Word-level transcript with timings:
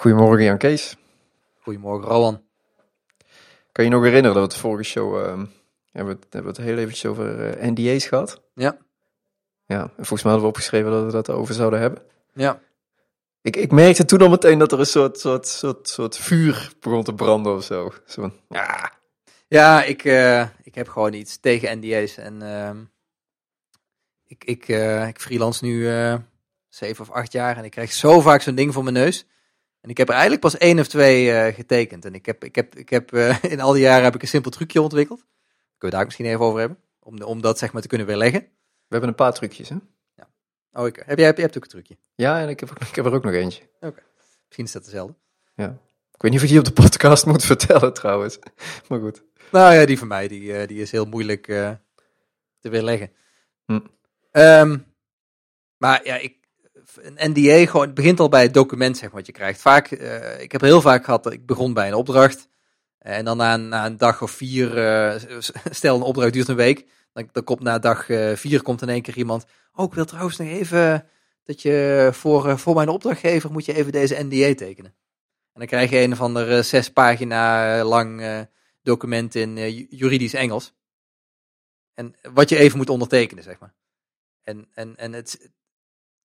Goedemorgen 0.00 0.44
Jan 0.44 0.58
Kees. 0.58 0.96
Goedemorgen, 1.62 2.08
Rowan. 2.08 2.42
Kan 3.72 3.84
je 3.84 3.90
nog 3.90 4.02
herinneren 4.02 4.36
dat 4.36 4.46
we 4.46 4.52
het 4.52 4.60
vorige 4.60 4.90
show 4.90 5.16
ehm, 5.16 5.46
hebben, 5.92 6.14
we 6.14 6.20
het, 6.20 6.32
hebben 6.32 6.52
we 6.52 6.60
het 6.60 6.70
heel 6.70 6.78
eventjes 6.78 7.06
over 7.06 7.50
eh, 7.50 7.70
NDA's 7.70 8.06
gehad? 8.06 8.42
Ja. 8.54 8.78
Ja, 9.66 9.82
en 9.82 9.90
volgens 9.94 10.22
mij 10.22 10.32
hadden 10.32 10.40
we 10.40 10.46
opgeschreven 10.46 10.90
dat 10.90 11.04
we 11.04 11.10
dat 11.10 11.30
over 11.30 11.54
zouden 11.54 11.80
hebben. 11.80 12.02
Ja. 12.34 12.60
Ik, 13.42 13.56
ik 13.56 13.70
merkte 13.72 14.04
toen 14.04 14.20
al 14.20 14.28
meteen 14.28 14.58
dat 14.58 14.72
er 14.72 14.78
een 14.78 14.86
soort, 14.86 15.18
soort, 15.18 15.46
soort, 15.46 15.88
soort 15.88 16.16
vuur 16.16 16.72
begon 16.80 17.04
te 17.04 17.14
branden 17.14 17.54
of 17.54 17.64
zo. 17.64 17.92
Zo 18.06 18.20
van, 18.20 18.32
ja, 18.48 18.92
Ja, 19.48 19.82
ik, 19.82 20.04
eh, 20.04 20.46
ik 20.62 20.74
heb 20.74 20.88
gewoon 20.88 21.12
iets 21.12 21.40
tegen 21.40 21.78
NDA's. 21.78 22.16
En 22.16 22.42
ehm, 22.42 22.78
ik, 24.26 24.44
ik, 24.44 24.68
eh, 24.68 25.08
ik 25.08 25.20
freelance 25.20 25.64
nu 25.64 25.88
zeven 26.68 27.04
of 27.04 27.10
acht 27.10 27.32
jaar 27.32 27.56
en 27.56 27.64
ik 27.64 27.70
krijg 27.70 27.92
zo 27.92 28.20
vaak 28.20 28.42
zo'n 28.42 28.54
ding 28.54 28.72
voor 28.72 28.82
mijn 28.82 28.94
neus. 28.94 29.26
En 29.80 29.90
ik 29.90 29.96
heb 29.96 30.08
er 30.08 30.12
eigenlijk 30.12 30.42
pas 30.42 30.56
één 30.56 30.78
of 30.78 30.88
twee 30.88 31.32
eh, 31.32 31.54
getekend. 31.54 32.04
En 32.04 32.14
ik 32.14 32.26
heb, 32.26 32.44
ik 32.44 32.54
heb, 32.54 32.74
ik 32.76 32.88
heb 32.88 33.12
eh, 33.12 33.44
in 33.52 33.60
al 33.60 33.72
die 33.72 33.82
jaren 33.82 34.04
heb 34.04 34.14
ik 34.14 34.22
een 34.22 34.28
simpel 34.28 34.50
trucje 34.50 34.82
ontwikkeld. 34.82 35.18
Kunnen 35.18 35.30
we 35.78 35.90
daar 35.90 36.04
misschien 36.04 36.26
even 36.26 36.40
over 36.40 36.58
hebben? 36.58 36.78
Om, 37.00 37.22
om 37.22 37.40
dat 37.40 37.58
zeg 37.58 37.72
maar 37.72 37.82
te 37.82 37.88
kunnen 37.88 38.06
weerleggen. 38.06 38.40
we 38.40 38.48
hebben 38.88 39.08
een 39.08 39.14
paar 39.14 39.32
trucjes 39.32 39.68
hè. 39.68 39.76
Oh, 40.72 40.86
ik, 40.86 41.02
heb 41.06 41.18
jij 41.18 41.26
heb, 41.26 41.36
jij 41.36 41.44
hebt 41.44 41.56
ook 41.56 41.62
een 41.62 41.70
trucje? 41.70 41.96
Ja, 42.14 42.40
en 42.40 42.48
ik 42.48 42.60
heb, 42.60 42.70
ik 42.70 42.94
heb 42.94 43.04
er 43.04 43.12
ook 43.12 43.24
nog 43.24 43.32
eentje. 43.32 43.62
Misschien 44.46 44.64
is 44.64 44.72
dat 44.72 44.84
dezelfde. 44.84 45.14
Ik 45.56 46.26
weet 46.26 46.30
niet 46.30 46.40
of 46.40 46.42
ik 46.42 46.48
die 46.48 46.58
op 46.58 46.64
de 46.64 46.82
podcast 46.82 47.26
moet 47.26 47.44
vertellen 47.52 47.92
trouwens. 47.92 48.38
Maar 48.88 49.00
goed. 49.00 49.24
Nou 49.50 49.74
ja, 49.74 49.86
die 49.86 49.98
van 49.98 50.08
mij, 50.08 50.28
die, 50.28 50.56
eh, 50.56 50.68
die 50.68 50.80
is 50.80 50.90
heel 50.90 51.04
moeilijk 51.04 51.44
te 52.58 52.68
weerleggen. 52.68 53.12
Hm. 53.64 53.80
Ehm, 54.30 54.78
maar 55.76 56.04
ja, 56.04 56.16
ik, 56.16 56.36
een 57.00 57.30
NDA, 57.32 57.66
gewoon, 57.66 57.86
het 57.86 57.94
begint 57.94 58.20
al 58.20 58.28
bij 58.28 58.42
het 58.42 58.54
document, 58.54 58.96
zeg 58.96 59.06
maar, 59.08 59.16
wat 59.16 59.26
je 59.26 59.32
krijgt. 59.32 59.60
Vaak, 59.60 59.90
eh, 59.90 60.40
ik 60.40 60.52
heb 60.52 60.60
heel 60.60 60.80
vaak 60.80 61.04
gehad, 61.04 61.32
ik 61.32 61.46
begon 61.46 61.72
bij 61.72 61.88
een 61.88 61.94
opdracht. 61.94 62.48
En 62.98 63.24
dan 63.24 63.36
na, 63.36 63.54
een- 63.86 63.96
dag 63.96 64.22
of 64.22 64.30
vier, 64.30 64.78
eh, 64.78 65.38
stel 65.70 65.96
een 65.96 66.02
opdracht 66.02 66.32
duurt 66.32 66.48
een 66.48 66.56
week. 66.56 66.86
Dan, 67.12 67.28
dan 67.32 67.44
komt 67.44 67.60
na 67.60 67.78
dag 67.78 68.08
eh, 68.08 68.36
vier 68.36 68.62
komt 68.62 68.82
in 68.82 68.88
één 68.88 69.02
keer 69.02 69.16
iemand. 69.16 69.44
Oh, 69.74 69.84
ik 69.86 69.94
wil 69.94 70.04
trouwens 70.04 70.36
nog 70.36 70.48
even 70.48 71.06
dat 71.44 71.62
je 71.62 72.08
voor, 72.12 72.58
voor 72.58 72.74
mijn 72.74 72.88
opdrachtgever 72.88 73.52
moet 73.52 73.64
je 73.64 73.74
even 73.74 73.92
deze 73.92 74.22
NDA 74.22 74.54
tekenen. 74.54 74.94
En 75.52 75.60
dan 75.60 75.66
krijg 75.66 75.90
je 75.90 75.98
een 75.98 76.12
of 76.12 76.20
ander 76.20 76.64
zes 76.64 76.92
pagina 76.92 77.84
lang 77.84 78.22
document 78.82 79.34
in 79.34 79.56
ju- 79.56 79.86
juridisch 79.90 80.34
Engels. 80.34 80.74
En 81.94 82.14
wat 82.32 82.48
je 82.48 82.56
even 82.56 82.76
moet 82.78 82.90
ondertekenen, 82.90 83.44
zeg 83.44 83.58
maar. 83.58 83.74
En, 84.42 84.68
en, 84.74 84.96
en 84.96 85.12
het, 85.12 85.50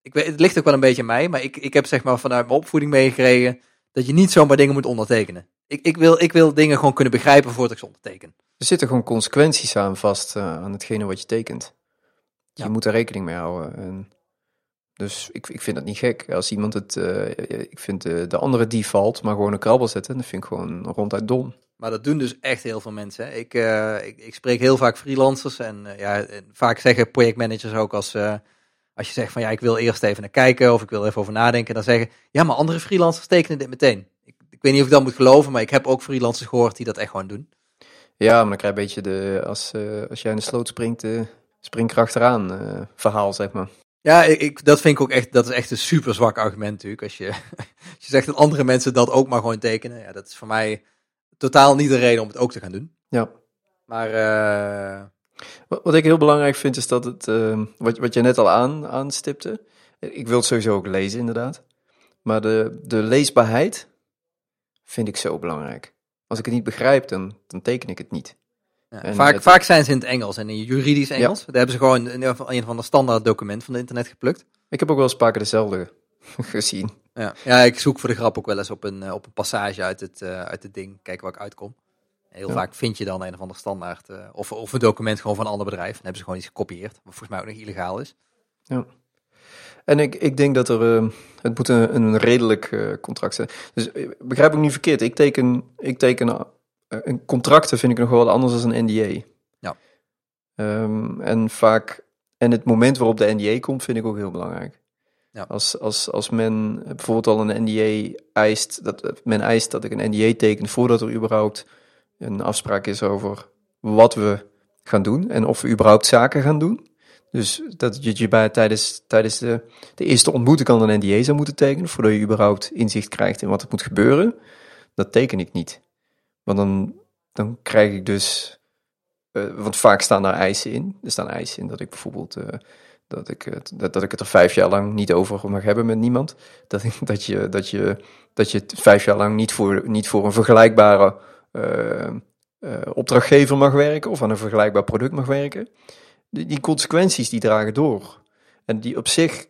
ik 0.06 0.14
weet, 0.14 0.26
het 0.26 0.40
ligt 0.40 0.58
ook 0.58 0.64
wel 0.64 0.74
een 0.74 0.80
beetje 0.80 1.00
aan 1.00 1.06
mij, 1.06 1.28
maar 1.28 1.42
ik, 1.42 1.56
ik 1.56 1.74
heb 1.74 1.86
zeg 1.86 2.04
maar 2.04 2.18
vanuit 2.18 2.46
mijn 2.46 2.58
opvoeding 2.58 2.90
meegekregen 2.92 3.60
dat 3.92 4.06
je 4.06 4.12
niet 4.12 4.30
zomaar 4.30 4.56
dingen 4.56 4.74
moet 4.74 4.86
ondertekenen. 4.86 5.48
Ik, 5.66 5.80
ik, 5.86 5.96
wil, 5.96 6.22
ik 6.22 6.32
wil 6.32 6.54
dingen 6.54 6.76
gewoon 6.76 6.92
kunnen 6.94 7.12
begrijpen 7.12 7.50
voordat 7.50 7.72
ik 7.72 7.78
ze 7.78 7.86
onderteken. 7.86 8.34
Er 8.56 8.66
zitten 8.66 8.88
gewoon 8.88 9.02
consequenties 9.02 9.76
aan 9.76 9.96
vast 9.96 10.36
eh, 10.36 10.62
aan 10.62 10.72
hetgene 10.72 11.04
wat 11.04 11.20
je 11.20 11.26
tekent. 11.26 11.74
Je 12.52 12.68
moet 12.68 12.82
daar 12.82 12.92
rekening 12.92 13.24
mee 13.24 13.34
houden. 13.34 13.76
En 13.76 14.12
dus 14.92 15.28
ik, 15.32 15.48
ik 15.48 15.62
vind 15.62 15.76
dat 15.76 15.84
niet 15.84 15.98
gek. 15.98 16.32
Als 16.32 16.50
iemand 16.50 16.74
het, 16.74 16.96
eh, 16.96 17.28
ik 17.70 17.78
vind 17.78 18.02
de, 18.02 18.26
de 18.26 18.38
andere 18.38 18.66
default, 18.66 19.22
maar 19.22 19.34
gewoon 19.34 19.52
een 19.52 19.58
krabbel 19.58 19.88
zetten, 19.88 20.16
dat 20.16 20.26
vind 20.26 20.42
ik 20.42 20.48
gewoon 20.48 20.84
ronduit 20.84 21.28
dom. 21.28 21.54
Maar 21.76 21.90
dat 21.90 22.04
doen 22.04 22.18
dus 22.18 22.40
echt 22.40 22.62
heel 22.62 22.80
veel 22.80 22.92
mensen. 22.92 23.26
hè. 23.26 23.32
Ik, 23.32 23.54
eh, 23.54 24.06
ik, 24.06 24.18
ik 24.18 24.34
spreek 24.34 24.60
heel 24.60 24.76
vaak 24.76 24.98
freelancers 24.98 25.58
en 25.58 25.86
eh, 25.86 25.98
ja, 25.98 26.20
en 26.20 26.48
vaak 26.52 26.78
zeggen 26.78 27.10
projectmanagers 27.10 27.74
ook 27.74 27.94
als, 27.94 28.14
eh, 28.14 28.34
als 28.96 29.06
je 29.06 29.12
zegt 29.12 29.32
van 29.32 29.42
ja, 29.42 29.50
ik 29.50 29.60
wil 29.60 29.76
eerst 29.76 30.02
even 30.02 30.20
naar 30.20 30.30
kijken 30.30 30.72
of 30.72 30.82
ik 30.82 30.90
wil 30.90 31.06
even 31.06 31.20
over 31.20 31.32
nadenken, 31.32 31.74
dan 31.74 31.82
zeggen 31.82 32.10
ja, 32.30 32.42
maar 32.44 32.56
andere 32.56 32.80
freelancers 32.80 33.26
tekenen 33.26 33.58
dit 33.58 33.68
meteen. 33.68 34.06
Ik, 34.24 34.34
ik 34.50 34.58
weet 34.62 34.72
niet 34.72 34.80
of 34.80 34.86
ik 34.86 34.92
dat 34.92 35.02
moet 35.02 35.14
geloven, 35.14 35.52
maar 35.52 35.62
ik 35.62 35.70
heb 35.70 35.86
ook 35.86 36.02
freelancers 36.02 36.48
gehoord 36.48 36.76
die 36.76 36.86
dat 36.86 36.96
echt 36.98 37.10
gewoon 37.10 37.26
doen. 37.26 37.48
Ja, 38.16 38.40
maar 38.44 38.48
dan 38.48 38.56
krijg 38.56 38.74
je 38.74 38.80
een 38.80 38.86
beetje 38.86 39.00
de, 39.02 39.42
als, 39.46 39.70
eh, 39.72 40.02
als 40.10 40.22
jij 40.22 40.30
in 40.30 40.36
de 40.36 40.42
sloot 40.42 40.68
springt, 40.68 41.04
eh 41.04 41.20
spring 41.60 41.90
erachteraan 41.90 42.52
eh, 42.60 42.80
verhaal, 42.94 43.32
zeg 43.32 43.52
maar. 43.52 43.68
Ja, 44.00 44.24
ik, 44.24 44.40
ik- 44.40 44.64
dat 44.64 44.80
vind 44.80 44.94
ik 44.94 45.00
ook 45.00 45.10
echt, 45.10 45.32
dat 45.32 45.48
is 45.48 45.54
echt 45.54 45.70
een 45.70 45.78
super 45.78 46.14
zwak 46.14 46.38
argument 46.38 46.72
natuurlijk. 46.72 47.02
Als 47.02 47.16
je, 47.16 47.26
als 47.96 47.98
je 47.98 48.10
zegt 48.10 48.26
dat 48.26 48.36
andere 48.36 48.64
mensen 48.64 48.94
dat 48.94 49.10
ook 49.10 49.28
maar 49.28 49.40
gewoon 49.40 49.58
tekenen, 49.58 49.98
ja, 50.00 50.12
dat 50.12 50.26
is 50.26 50.36
voor 50.36 50.48
mij 50.48 50.82
totaal 51.36 51.74
niet 51.74 51.88
de 51.88 51.98
reden 51.98 52.22
om 52.22 52.28
het 52.28 52.36
ook 52.36 52.52
te 52.52 52.60
gaan 52.60 52.72
doen. 52.72 52.96
Ja. 53.08 53.30
Maar 53.84 54.08
Wat, 55.68 55.94
ik 55.94 56.04
heel 56.04 56.16
belangrijk 56.18 56.54
vind, 56.54 56.76
is 56.76 56.86
dat 56.86 57.04
het, 57.04 57.28
eh, 57.28 57.60
wat, 57.78 57.98
wat 57.98 58.14
je 58.14 58.20
net 58.20 58.38
al 58.38 58.50
aan, 58.50 58.86
aanstipte, 58.86 59.60
ik 59.98 60.28
wil 60.28 60.36
het 60.36 60.46
sowieso 60.46 60.74
ook 60.74 60.86
lezen, 60.86 61.18
inderdaad. 61.18 61.62
Maar 62.22 62.40
de, 62.40 62.78
de 62.82 62.96
leesbaarheid 63.02 63.88
vind 64.84 65.08
ik 65.08 65.16
zo 65.16 65.38
belangrijk. 65.38 65.94
Als 66.26 66.38
ik 66.38 66.44
het 66.44 66.54
niet 66.54 66.64
begrijp, 66.64 67.08
dan, 67.08 67.38
dan 67.46 67.62
teken 67.62 67.88
ik 67.88 67.98
het 67.98 68.10
niet. 68.10 68.36
Ja, 68.88 69.14
vaak, 69.14 69.34
het- 69.34 69.42
vaak 69.42 69.62
zijn 69.62 69.84
ze 69.84 69.90
in 69.90 69.96
het 69.96 70.06
Engels 70.06 70.36
en 70.36 70.48
in 70.50 70.62
juridisch 70.62 71.10
Engels. 71.10 71.38
Daar 71.44 71.54
hebben 71.54 71.72
ze 71.74 71.78
gewoon 71.78 72.06
een, 72.06 72.22
een 72.56 72.62
van 72.64 72.76
de 72.76 72.82
standaard 72.82 73.24
document 73.24 73.64
van 73.64 73.72
het 73.72 73.80
internet 73.82 74.06
geplukt. 74.08 74.44
Ik 74.68 74.80
heb 74.80 74.88
ook 74.90 74.94
wel 74.96 75.04
eens 75.04 75.12
een 75.12 75.18
paar 75.18 75.32
keer 75.32 75.42
dezelfde 75.42 75.92
gezien. 76.54 76.90
Ja. 77.14 77.34
ja, 77.44 77.58
ik 77.60 77.78
zoek 77.78 77.98
voor 77.98 78.08
de 78.08 78.14
grap 78.14 78.38
ook 78.38 78.46
wel 78.46 78.58
eens 78.58 78.70
op 78.70 78.84
een, 78.84 79.02
eh, 79.02 79.12
op 79.14 79.26
een 79.26 79.32
passage 79.32 79.82
uit 79.82 80.00
het, 80.00 80.22
eh, 80.22 80.42
uit 80.42 80.62
het 80.62 80.74
ding, 80.74 80.98
kijken 81.02 81.24
waar 81.24 81.34
ik 81.34 81.40
uitkom. 81.40 81.74
Heel 82.28 82.48
Ja. 82.48 82.54
vaak 82.54 82.74
vind 82.74 82.98
je 82.98 83.04
dan 83.04 83.22
een 83.22 83.34
of 83.34 83.40
ander 83.40 83.56
standaard, 83.56 84.08
eh, 84.08 84.28
of, 84.32 84.52
of 84.52 84.72
een 84.72 84.78
document 84.78 85.20
gewoon 85.20 85.36
van 85.36 85.44
een 85.44 85.50
ander 85.50 85.66
bedrijf. 85.66 85.92
Dan 85.92 86.00
hebben 86.02 86.16
ze 86.16 86.22
gewoon 86.22 86.38
iets 86.38 86.46
gekopieerd, 86.46 86.92
wat 86.92 87.14
volgens 87.14 87.28
mij 87.28 87.40
ook 87.40 87.46
nog 87.46 87.56
illegaal 87.56 87.98
is. 87.98 88.14
En 89.84 89.98
ik, 89.98 90.14
ik 90.14 90.36
denk 90.36 90.54
dat 90.54 90.68
er, 90.68 90.96
eh, 90.96 91.08
het 91.40 91.56
moet 91.56 91.68
een, 91.68 91.94
een 91.94 92.16
redelijk 92.16 92.64
eh, 92.72 92.92
contract 93.00 93.34
zijn. 93.34 93.48
Dus 93.74 93.90
begrijp 94.18 94.52
ik 94.52 94.58
niet 94.58 94.72
verkeerd, 94.72 95.00
ik 95.02 95.14
teken, 95.14 95.64
ik 95.78 95.98
teken 95.98 96.46
een 96.88 97.24
contracten 97.24 97.78
vind 97.78 97.92
ik 97.92 97.98
nog 97.98 98.10
wel 98.10 98.30
anders 98.30 98.62
dan 98.62 98.72
een 98.72 98.84
NDA. 98.84 99.24
Ja. 99.58 99.76
Ehm, 100.54 101.20
en 101.20 101.50
vaak, 101.50 102.04
en 102.36 102.50
het 102.50 102.64
moment 102.64 102.98
waarop 102.98 103.16
de 103.16 103.34
NDA 103.34 103.58
komt, 103.58 103.82
vind 103.82 103.98
ik 103.98 104.04
ook 104.04 104.16
heel 104.16 104.30
belangrijk. 104.30 104.80
Ja. 105.30 105.44
Als, 105.48 105.78
als, 105.80 106.10
als 106.10 106.30
men 106.30 106.82
bijvoorbeeld 106.84 107.26
al 107.26 107.40
een 107.40 107.62
NDA 107.62 108.18
eist, 108.32 108.84
dat 108.84 109.20
men 109.24 109.40
eist 109.40 109.70
dat 109.70 109.84
ik 109.84 109.92
een 109.92 110.10
NDA 110.10 110.34
teken 110.36 110.68
voordat 110.68 111.00
er 111.00 111.12
überhaupt 111.12 111.66
een 112.18 112.40
afspraak 112.40 112.86
is 112.86 113.02
over 113.02 113.48
wat 113.80 114.14
we 114.14 114.46
gaan 114.82 115.02
doen 115.02 115.30
en 115.30 115.44
of 115.46 115.60
we 115.60 115.68
überhaupt 115.68 116.06
zaken 116.06 116.42
gaan 116.42 116.58
doen. 116.58 116.86
Dus 117.30 117.62
dat 117.76 118.18
je 118.18 118.28
bij, 118.28 118.48
tijdens, 118.48 119.02
tijdens 119.06 119.38
de, 119.38 119.62
de 119.94 120.04
eerste 120.04 120.32
ontmoeting 120.32 120.68
al 120.68 120.88
een 120.88 120.98
NDA 120.98 121.22
zou 121.22 121.36
moeten 121.36 121.54
tekenen, 121.54 121.88
voordat 121.88 122.12
je 122.12 122.20
überhaupt 122.20 122.70
inzicht 122.72 123.08
krijgt 123.08 123.42
in 123.42 123.48
wat 123.48 123.62
er 123.62 123.68
moet 123.70 123.82
gebeuren. 123.82 124.34
Dat 124.94 125.12
teken 125.12 125.40
ik 125.40 125.52
niet. 125.52 125.80
Want 126.42 126.58
dan, 126.58 126.94
dan 127.32 127.58
krijg 127.62 127.92
ik 127.92 128.06
dus, 128.06 128.58
eh, 129.32 129.44
want 129.54 129.76
vaak 129.76 130.00
staan 130.00 130.22
daar 130.22 130.34
eisen 130.34 130.72
in. 130.72 130.96
Er 131.02 131.10
staan 131.10 131.28
eisen 131.28 131.62
in 131.62 131.68
dat 131.68 131.80
ik 131.80 131.90
bijvoorbeeld, 131.90 132.36
eh, 132.36 132.58
dat, 133.06 133.28
ik, 133.28 133.42
het- 133.42 133.72
dat, 133.74 133.92
dat 133.92 134.02
ik 134.02 134.10
het 134.10 134.20
er 134.20 134.26
vijf 134.26 134.54
jaar 134.54 134.68
lang 134.68 134.94
niet 134.94 135.12
over 135.12 135.50
mag 135.50 135.62
hebben 135.62 135.86
met 135.86 135.98
niemand. 135.98 136.34
Dat, 136.66 136.82
dat, 137.00 137.24
je, 137.24 137.48
dat, 137.48 137.68
je, 137.70 137.96
dat 138.34 138.50
je 138.50 138.58
het 138.58 138.72
vijf 138.76 139.04
jaar 139.04 139.16
lang 139.16 139.34
niet 139.36 139.52
voor, 139.52 139.82
niet 139.88 140.08
voor 140.08 140.24
een 140.24 140.32
vergelijkbare 140.32 141.16
opdrachtgever 142.92 143.56
mag 143.56 143.72
werken 143.72 144.10
of 144.10 144.22
aan 144.22 144.30
een 144.30 144.36
vergelijkbaar 144.36 144.84
product 144.84 145.12
mag 145.12 145.26
werken. 145.26 145.68
Die, 146.30 146.46
die 146.46 146.60
consequenties 146.60 147.28
die 147.28 147.40
dragen 147.40 147.74
door. 147.74 148.20
En 148.64 148.80
die 148.80 148.96
op 148.96 149.08
zich 149.08 149.46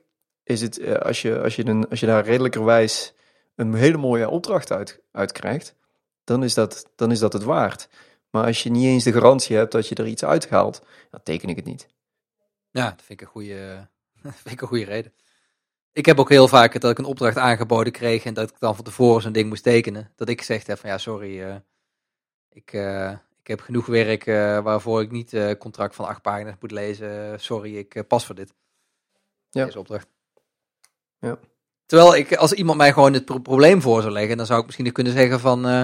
is 0.47 0.61
het, 0.61 0.79
eh, 0.79 0.95
als, 0.95 1.23
je, 1.23 1.41
als, 1.43 1.57
je 1.57 1.67
een, 1.67 1.89
als 1.89 2.01
je 2.01 2.07
daar 2.07 2.25
redelijkerwijs 2.25 3.15
een 3.55 3.75
hele 3.75 3.97
mooie 3.97 4.29
opdracht 4.29 4.73
uit, 4.73 5.01
uit 5.13 5.33
krijgt, 5.33 5.75
dan 6.25 6.45
is, 6.45 6.55
dat, 6.55 6.91
dan 6.97 7.11
is 7.11 7.19
dat 7.19 7.33
het 7.33 7.43
waard. 7.43 7.89
Maar 8.31 8.45
als 8.45 8.63
je 8.63 8.71
niet 8.71 8.85
eens 8.85 9.05
de 9.05 9.13
garantie 9.13 9.57
hebt 9.57 9.73
dat 9.73 9.89
je 9.89 9.95
er 9.95 10.07
iets 10.07 10.25
uithaalt, 10.25 10.83
dan 11.11 11.21
teken 11.23 11.49
ik 11.49 11.57
het 11.57 11.65
niet. 11.65 11.89
Ja, 12.71 12.91
dat 12.91 13.03
vind 13.03 13.21
ik 13.21 13.27
een 13.27 13.33
goede, 13.33 13.89
vind 14.43 14.51
ik 14.51 14.61
een 14.61 14.69
goede 14.69 14.85
reden. 14.85 15.13
Ik 15.93 16.07
heb 16.07 16.21
ook 16.21 16.29
heel 16.29 16.49
vaak 16.49 16.81
dat 16.81 16.91
ik 16.91 16.99
een 16.99 17.05
opdracht 17.05 17.37
aangeboden 17.37 17.93
kreeg 17.93 18.25
en 18.25 18.35
dat 18.35 18.51
ik 18.51 18.59
dan 18.59 18.75
van 18.75 18.85
tevoren 18.85 19.23
zo'n 19.23 19.33
ding 19.33 19.49
moest 19.49 19.63
tekenen. 19.63 20.13
Dat 20.17 20.29
ik 20.29 20.39
gezegd 20.39 20.67
heb 20.67 20.79
van 20.79 20.91
ja, 20.91 20.99
sorry, 20.99 21.43
eh, 21.43 21.57
ik, 22.57 22.73
eh, 22.73 23.11
ik 23.41 23.47
heb 23.47 23.61
genoeg 23.61 23.87
werk 23.87 24.27
eh, 24.27 24.59
waarvoor 24.63 25.01
ik 25.03 25.11
niet 25.11 25.33
een 25.33 25.57
contract 25.59 25.95
van 25.95 26.07
acht 26.07 26.23
pagina's 26.23 26.55
moet 26.61 26.71
lezen. 26.71 27.41
Sorry, 27.41 27.77
ik 27.77 27.95
eh, 27.95 28.03
pas 28.09 28.27
voor 28.27 28.35
dit. 28.35 28.55
Ja. 29.51 29.65
Deze 29.65 29.79
opdracht. 29.79 30.07
Ja. 31.21 31.39
Terwijl 31.87 32.17
ik, 32.17 32.35
als 32.37 32.53
iemand 32.53 32.79
mij 32.79 32.93
gewoon 32.93 33.13
het 33.13 33.25
pro- 33.25 33.39
probleem 33.39 33.83
voor 33.83 34.01
zou 34.01 34.13
leggen, 34.13 34.37
dan 34.37 34.47
zou 34.47 34.59
ik 34.61 34.67
misschien 34.67 34.93
kunnen 34.93 35.13
zeggen 35.13 35.41
van, 35.41 35.67
eh, 35.67 35.83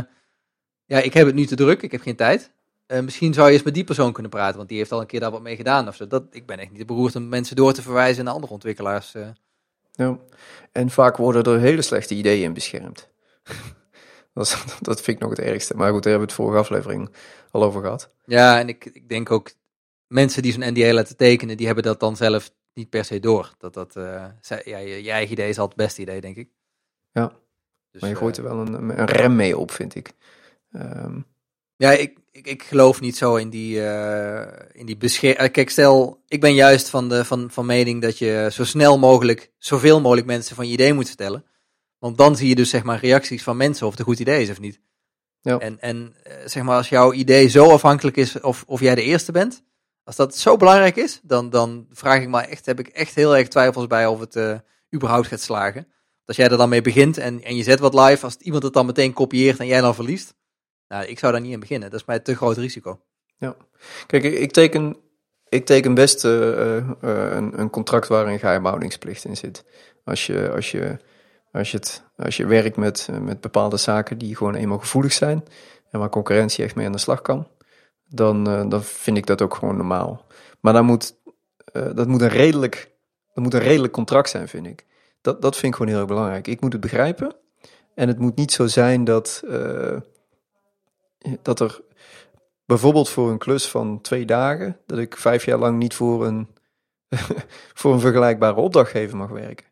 ja, 0.85 0.99
ik 0.99 1.15
heb 1.15 1.27
het 1.27 1.35
nu 1.35 1.47
te 1.47 1.55
druk, 1.57 1.83
ik 1.83 1.93
heb 1.93 2.01
geen 2.01 2.17
tijd. 2.17 2.53
Eh, 2.87 3.01
misschien 3.01 3.35
zou 3.35 3.47
je 3.49 3.53
eens 3.55 3.63
met 3.63 3.75
die 3.75 3.85
persoon 3.85 4.13
kunnen 4.13 4.31
praten, 4.31 4.57
want 4.57 4.69
die 4.69 4.79
heeft 4.79 4.93
al 4.93 5.01
een 5.01 5.07
keer 5.07 5.21
daar 5.21 5.31
wat 5.31 5.43
mee 5.43 5.57
gedaan 5.57 5.89
of 5.89 5.97
zo. 5.97 6.07
Dat, 6.07 6.25
ik 6.31 6.47
ben 6.47 6.59
echt 6.59 6.71
niet 6.71 6.87
beroerd 6.87 7.17
om 7.17 7.29
mensen 7.29 7.57
door 7.57 7.73
te 7.73 7.83
verwijzen 7.83 8.25
naar 8.25 8.35
andere 8.35 8.53
ontwikkelaars. 8.53 9.15
eh. 9.15 9.29
Ja. 9.93 10.19
En 10.73 10.91
vaak 10.91 11.17
worden 11.17 11.43
er 11.55 11.61
hele 11.61 11.83
slechte 11.83 12.15
ideeën 12.15 12.43
in 12.45 12.53
beschermd. 12.53 13.09
dat, 14.35 14.47
is- 14.47 14.65
dat 14.81 15.01
vind 15.01 15.17
ik 15.17 15.23
nog 15.23 15.31
het 15.37 15.47
ergste. 15.47 15.77
Maar 15.77 15.93
goed, 15.93 16.03
daar 16.03 16.13
hebben 16.13 16.29
we 16.29 16.35
het 16.35 16.43
vorige 16.45 16.59
aflevering 16.59 17.11
al 17.51 17.63
over 17.63 17.81
gehad. 17.83 18.11
Ja, 18.25 18.59
en 18.59 18.69
ik, 18.69 18.85
ik 18.85 19.09
denk 19.09 19.31
ook, 19.31 19.53
mensen 20.07 20.43
die 20.43 20.53
zo'n 20.53 20.73
NDA 20.73 20.93
laten 20.93 21.17
tekenen, 21.17 21.57
die 21.57 21.67
hebben 21.67 21.85
dat 21.85 22.01
dan 22.01 22.17
zelf 22.17 22.51
niet 22.75 22.89
per 22.91 23.05
se 23.05 23.21
door. 23.21 23.55
Dat 23.59 23.75
dat, 23.75 23.93
zij- 24.41 24.63
ja, 24.65 24.79
je, 24.79 25.03
je 25.03 25.11
eigen 25.11 25.33
idee 25.33 25.49
is 25.49 25.59
altijd 25.59 25.79
het 25.79 25.87
beste 25.87 26.01
idee, 26.03 26.21
denk 26.21 26.37
ik. 26.37 26.49
Dus, 27.91 28.01
maar 28.01 28.11
je 28.11 28.17
eh, 28.17 28.23
gooit 28.23 28.37
er 28.37 28.43
wel 28.43 28.59
een, 28.59 28.99
een 28.99 29.05
rem 29.07 29.37
mee 29.37 29.59
op, 29.59 29.71
vind 29.71 29.95
ik. 29.95 30.13
Ehm, 30.73 31.21
Ja, 31.77 31.91
ik, 31.91 32.19
ik, 32.31 32.47
ik 32.47 32.63
geloof 32.63 33.01
niet 33.01 33.17
zo 33.17 33.37
in 33.37 33.51
die, 33.51 33.85
eh 33.87 34.69
in 34.73 34.87
die 34.87 34.97
bescherming. 34.97 35.51
Kijk, 35.53 35.71
stel, 35.71 36.23
ik 36.29 36.41
ben 36.41 36.55
juist 36.55 36.89
van, 36.89 37.09
de, 37.09 37.25
van, 37.25 37.51
van 37.51 37.67
mening 37.67 38.03
dat 38.03 38.19
je 38.19 38.49
zo 38.53 38.65
snel 38.65 38.99
mogelijk, 38.99 39.51
zoveel 39.59 40.01
mogelijk 40.01 40.27
mensen 40.27 40.57
van 40.57 40.67
je 40.67 40.73
idee 40.73 40.93
moet 40.93 41.07
vertellen. 41.09 41.45
Want 42.03 42.19
dan 42.19 42.37
zie 42.37 42.49
je 42.49 42.55
dus 42.55 42.71
zeg 42.71 42.83
maar 42.83 43.01
reacties 43.01 43.43
van 43.43 43.57
mensen 43.57 43.87
of 43.87 43.91
het 43.91 44.01
een 44.01 44.07
goed 44.07 44.19
idee 44.19 44.43
is 44.43 44.51
of 44.51 44.61
niet. 44.61 44.81
Ja. 45.41 45.59
En, 45.59 45.81
en 45.81 46.15
eh, 46.23 46.35
zeg 46.45 46.63
maar, 46.63 46.77
als 46.77 46.89
jouw 46.89 47.13
idee 47.13 47.49
zo 47.49 47.71
afhankelijk 47.71 48.17
is 48.17 48.41
of, 48.41 48.65
of 48.67 48.81
jij 48.81 48.95
de 48.95 49.03
eerste 49.03 49.33
bent, 49.33 49.63
als 50.05 50.17
dat 50.17 50.37
zo 50.37 50.57
belangrijk 50.57 50.97
is, 50.97 51.21
dan, 51.23 51.51
dan 51.51 51.87
vraag 51.91 52.23
ik 52.23 52.29
me 52.29 52.41
echt, 52.41 52.67
heb 52.67 52.79
ik 52.79 52.89
echt 52.89 53.15
heel 53.15 53.37
erg 53.37 53.49
twijfels 53.49 53.87
bij 53.87 54.07
of 54.07 54.21
het 54.21 54.37
eh, 54.37 54.59
überhaupt 54.95 55.27
gaat 55.27 55.41
slagen. 55.41 55.87
Als 56.25 56.37
jij 56.37 56.49
er 56.49 56.57
dan 56.57 56.69
mee 56.69 56.83
begint 56.83 57.19
en, 57.19 57.43
en 57.43 57.57
je 57.57 57.63
zet 57.63 57.79
wat 57.79 57.95
live, 57.95 58.25
als 58.25 58.37
iemand 58.37 58.63
het 58.63 58.73
dan 58.73 58.87
meteen 58.87 59.13
kopieert 59.13 59.59
en 59.59 59.67
jij 59.67 59.81
dan 59.81 59.95
verliest, 59.95 60.35
nou, 60.89 61.05
ik 61.05 61.19
zou 61.19 61.33
daar 61.33 61.41
niet 61.41 61.53
in 61.53 61.61
beginnen. 61.61 61.91
Dat 61.91 62.01
is 62.01 62.07
mij 62.07 62.19
te 62.19 62.37
groot 62.37 62.57
risico. 62.57 63.01
Kijk, 64.07 64.25
ik, 64.25 64.35
ik 64.35 64.53
teken, 64.53 64.97
ik 65.49 65.67
teken 65.67 65.95
best 65.95 66.25
eh, 66.25 66.77
een, 67.01 67.61
een 67.61 67.71
contract 67.71 68.09
waar 68.09 68.27
een 68.27 68.39
geheimhoudingsplicht 68.39 69.25
in 69.25 69.37
zit. 69.37 69.65
Als 70.05 70.27
je, 70.27 70.51
als 70.51 70.71
je, 70.71 70.99
als 71.53 71.71
je, 71.71 71.77
het, 71.77 72.03
als 72.17 72.37
je 72.37 72.47
werkt 72.47 72.77
met, 72.77 73.09
eh, 73.11 73.19
met 73.19 73.41
bepaalde 73.41 73.77
zaken 73.77 74.19
die 74.19 74.37
gewoon 74.37 74.55
eenmaal 74.55 74.79
gevoelig 74.79 75.13
zijn 75.13 75.45
en 75.91 75.99
waar 75.99 76.09
concurrentie 76.09 76.65
echt 76.65 76.75
mee 76.75 76.87
aan 76.87 76.93
de 76.93 76.99
slag 76.99 77.23
kan, 77.23 77.49
dan, 78.09 78.49
eh, 78.49 78.69
dan 78.69 78.83
vind 78.83 79.17
ik 79.17 79.27
dat 79.27 79.43
ook 79.43 79.55
gewoon 79.55 79.77
normaal. 79.77 80.25
Maar 80.61 80.73
dan 80.73 80.85
moet, 80.85 81.17
eh, 81.73 81.95
dat, 81.95 82.09
moet 82.09 82.21
een 82.21 82.29
redelijk, 82.29 82.91
dat 83.35 83.45
moet 83.45 83.55
een 83.55 83.61
redelijk 83.61 83.93
contract 83.93 84.29
zijn, 84.29 84.49
vind 84.49 84.67
ik. 84.67 84.87
Dat, 85.21 85.43
dat 85.43 85.57
vind 85.57 85.67
ik 85.67 85.75
gewoon 85.75 85.91
heel 85.91 86.01
erg 86.01 86.09
belangrijk. 86.09 86.47
Ik 86.47 86.61
moet 86.61 86.73
het 86.73 86.81
begrijpen 86.81 87.35
en 87.95 88.09
het 88.09 88.19
moet 88.19 88.37
niet 88.37 88.53
zo 88.53 88.67
zijn 88.67 89.05
dat, 89.05 89.43
dat 91.43 91.61
er 91.61 91.81
bijvoorbeeld 92.65 93.09
voor 93.09 93.31
een 93.31 93.39
klus 93.39 93.69
van 93.69 94.01
twee 94.01 94.25
dagen, 94.25 94.79
dat 94.87 94.99
ik 94.99 95.17
vijf 95.17 95.45
jaar 95.45 95.59
lang 95.59 95.79
niet 95.79 95.95
voor 95.95 96.27
een, 96.27 96.49
voor 97.81 97.93
een 97.93 98.01
vergelijkbare 98.01 98.61
opdrachtgever 98.61 99.17
mag 99.17 99.31
werken. 99.31 99.72